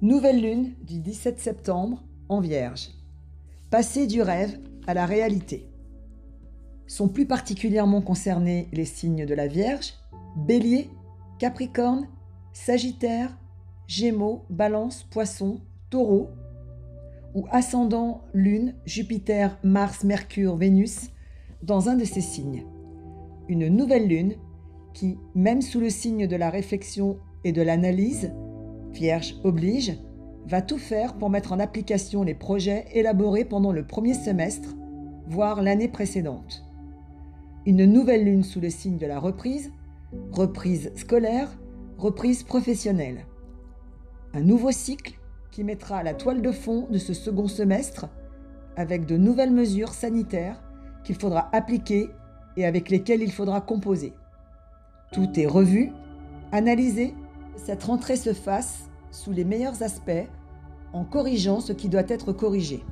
[0.00, 2.90] Nouvelle lune du 17 septembre en Vierge.
[3.68, 5.66] Passer du rêve à la réalité.
[6.86, 9.94] Sont plus particulièrement concernés les signes de la Vierge,
[10.36, 10.88] Bélier,
[11.40, 12.06] Capricorne,
[12.52, 13.36] Sagittaire,
[13.88, 16.28] Gémeaux, Balance, Poisson, Taureau,
[17.34, 21.10] ou ascendant Lune, Jupiter, Mars, Mercure, Vénus,
[21.64, 22.64] dans un de ces signes.
[23.48, 24.36] Une nouvelle lune
[24.94, 28.30] qui, même sous le signe de la réflexion et de l'analyse,
[28.98, 29.96] Vierge oblige,
[30.46, 34.74] va tout faire pour mettre en application les projets élaborés pendant le premier semestre,
[35.28, 36.64] voire l'année précédente.
[37.64, 39.72] Une nouvelle lune sous le signe de la reprise,
[40.32, 41.48] reprise scolaire,
[41.96, 43.26] reprise professionnelle.
[44.34, 45.14] Un nouveau cycle
[45.52, 48.08] qui mettra la toile de fond de ce second semestre
[48.76, 50.60] avec de nouvelles mesures sanitaires
[51.04, 52.08] qu'il faudra appliquer
[52.56, 54.12] et avec lesquelles il faudra composer.
[55.12, 55.92] Tout est revu,
[56.50, 57.14] analysé
[57.58, 60.28] cette rentrée se fasse sous les meilleurs aspects,
[60.92, 62.84] en corrigeant ce qui doit être corrigé.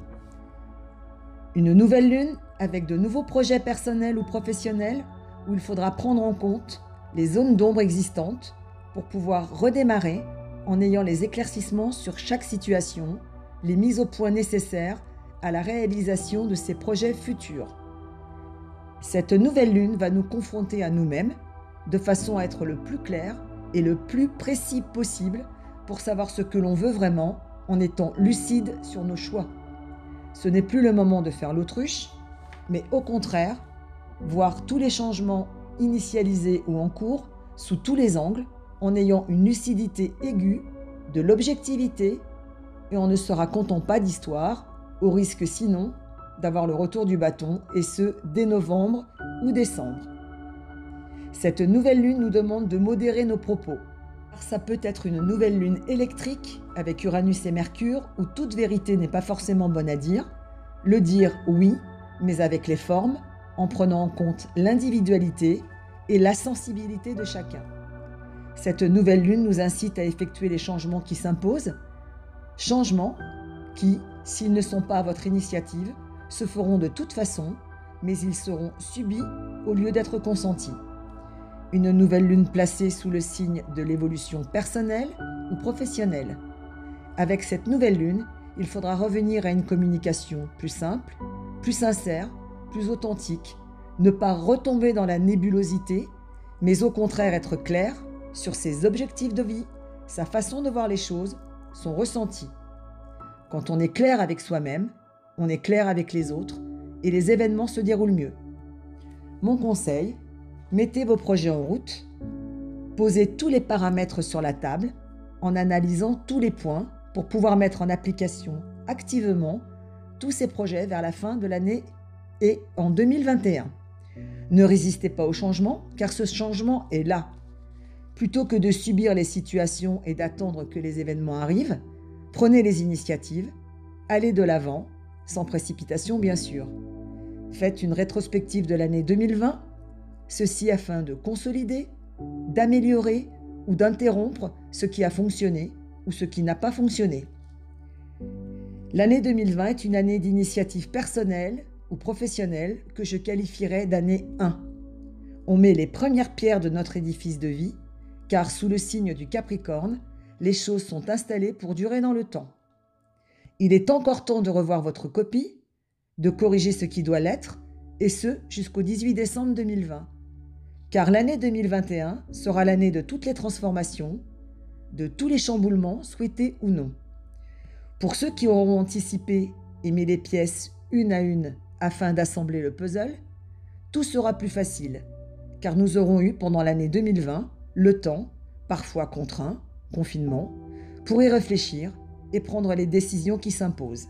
[1.55, 5.05] Une nouvelle lune avec de nouveaux projets personnels ou professionnels
[5.48, 6.83] où il faudra prendre en compte
[7.14, 8.55] les zones d'ombre existantes
[8.92, 10.22] pour pouvoir redémarrer
[10.67, 13.19] en ayant les éclaircissements sur chaque situation,
[13.62, 15.00] les mises au point nécessaires
[15.42, 17.77] à la réalisation de ces projets futurs.
[19.00, 21.34] Cette nouvelle lune va nous confronter à nous-mêmes
[21.87, 23.37] de façon à être le plus clair
[23.75, 25.44] et le plus précis possible
[25.87, 29.47] pour savoir ce que l'on veut vraiment en étant lucide sur nos choix.
[30.34, 32.11] Ce n'est plus le moment de faire l'autruche,
[32.69, 33.56] mais au contraire,
[34.20, 38.45] voir tous les changements initialisés ou en cours sous tous les angles
[38.81, 40.62] en ayant une lucidité aiguë,
[41.15, 42.21] de l'objectivité
[42.91, 44.67] et en ne se racontant pas d'histoire,
[45.00, 45.93] au risque sinon
[46.41, 49.06] d'avoir le retour du bâton, et ce dès novembre
[49.43, 49.97] ou décembre.
[51.33, 53.78] Cette nouvelle lune nous demande de modérer nos propos.
[54.41, 59.09] Ça peut être une nouvelle lune électrique avec Uranus et Mercure où toute vérité n'est
[59.09, 60.31] pas forcément bonne à dire.
[60.84, 61.75] Le dire oui,
[62.20, 63.19] mais avec les formes,
[63.56, 65.62] en prenant en compte l'individualité
[66.09, 67.62] et la sensibilité de chacun.
[68.55, 71.75] Cette nouvelle lune nous incite à effectuer les changements qui s'imposent,
[72.56, 73.16] changements
[73.75, 75.93] qui, s'ils ne sont pas à votre initiative,
[76.28, 77.55] se feront de toute façon,
[78.03, 79.22] mais ils seront subis
[79.66, 80.72] au lieu d'être consentis
[81.72, 85.09] une nouvelle lune placée sous le signe de l'évolution personnelle
[85.50, 86.38] ou professionnelle.
[87.16, 88.27] Avec cette nouvelle lune,
[88.59, 91.16] il faudra revenir à une communication plus simple,
[91.62, 92.31] plus sincère,
[92.71, 93.56] plus authentique,
[93.99, 96.09] ne pas retomber dans la nébulosité,
[96.62, 97.94] mais au contraire être clair
[98.33, 99.66] sur ses objectifs de vie,
[100.06, 101.37] sa façon de voir les choses,
[101.72, 102.48] son ressenti.
[103.50, 104.91] Quand on est clair avec soi-même,
[105.38, 106.60] on est clair avec les autres
[107.03, 108.33] et les événements se déroulent mieux.
[109.43, 110.16] Mon conseil,
[110.72, 112.09] Mettez vos projets en route,
[112.97, 114.93] posez tous les paramètres sur la table
[115.41, 119.60] en analysant tous les points pour pouvoir mettre en application activement
[120.19, 121.84] tous ces projets vers la fin de l'année
[122.41, 123.71] et en 2021.
[124.50, 127.28] Ne résistez pas au changement car ce changement est là.
[128.16, 131.78] Plutôt que de subir les situations et d'attendre que les événements arrivent,
[132.33, 133.53] prenez les initiatives,
[134.09, 134.88] allez de l'avant,
[135.27, 136.66] sans précipitation bien sûr.
[137.53, 139.60] Faites une rétrospective de l'année 2020
[140.28, 141.88] Ceci afin de consolider,
[142.48, 143.28] d'améliorer
[143.66, 145.72] ou d'interrompre ce qui a fonctionné
[146.06, 147.26] ou ce qui n'a pas fonctionné.
[148.92, 154.60] L'année 2020 est une année d'initiative personnelle ou professionnelle que je qualifierais d'année 1.
[155.47, 157.75] On met les premières pierres de notre édifice de vie,
[158.28, 160.00] car sous le signe du Capricorne,
[160.41, 162.48] les choses sont installées pour durer dans le temps.
[163.59, 165.60] Il est encore temps de revoir votre copie,
[166.19, 167.60] de corriger ce qui doit l'être,
[168.00, 170.09] et ce jusqu'au 18 décembre 2020
[170.91, 174.20] car l'année 2021 sera l'année de toutes les transformations,
[174.92, 176.92] de tous les chamboulements, souhaités ou non.
[177.98, 179.50] Pour ceux qui auront anticipé
[179.82, 183.16] et mis les pièces une à une afin d'assembler le puzzle,
[183.91, 185.02] tout sera plus facile,
[185.60, 188.30] car nous aurons eu pendant l'année 2020 le temps,
[188.68, 189.60] parfois contraint,
[189.92, 190.54] confinement,
[191.04, 191.92] pour y réfléchir
[192.32, 194.09] et prendre les décisions qui s'imposent.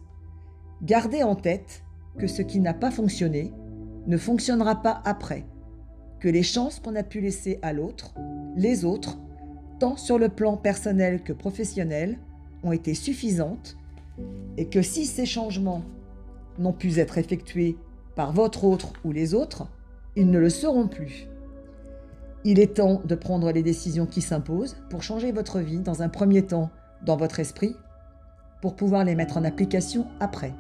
[0.83, 1.85] Gardez en tête
[2.19, 3.53] que ce qui n'a pas fonctionné
[4.07, 5.47] ne fonctionnera pas après
[6.27, 8.13] que les chances qu'on a pu laisser à l'autre,
[8.57, 9.17] les autres,
[9.79, 12.19] tant sur le plan personnel que professionnel,
[12.65, 13.77] ont été suffisantes
[14.57, 15.85] et que si ces changements
[16.59, 17.77] n'ont pu être effectués
[18.17, 19.69] par votre autre ou les autres,
[20.17, 21.29] ils ne le seront plus.
[22.43, 26.09] Il est temps de prendre les décisions qui s'imposent pour changer votre vie dans un
[26.09, 26.71] premier temps
[27.05, 27.77] dans votre esprit,
[28.61, 30.55] pour pouvoir les mettre en application après.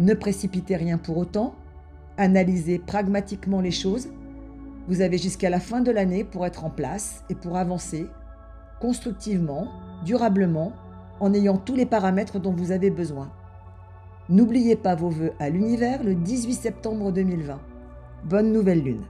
[0.00, 1.54] Ne précipitez rien pour autant,
[2.16, 4.08] analysez pragmatiquement les choses
[4.88, 8.06] vous avez jusqu'à la fin de l'année pour être en place et pour avancer
[8.80, 9.68] constructivement,
[10.04, 10.72] durablement
[11.20, 13.30] en ayant tous les paramètres dont vous avez besoin.
[14.28, 17.60] N'oubliez pas vos vœux à l'univers le 18 septembre 2020.
[18.24, 19.04] Bonne nouvelle lune.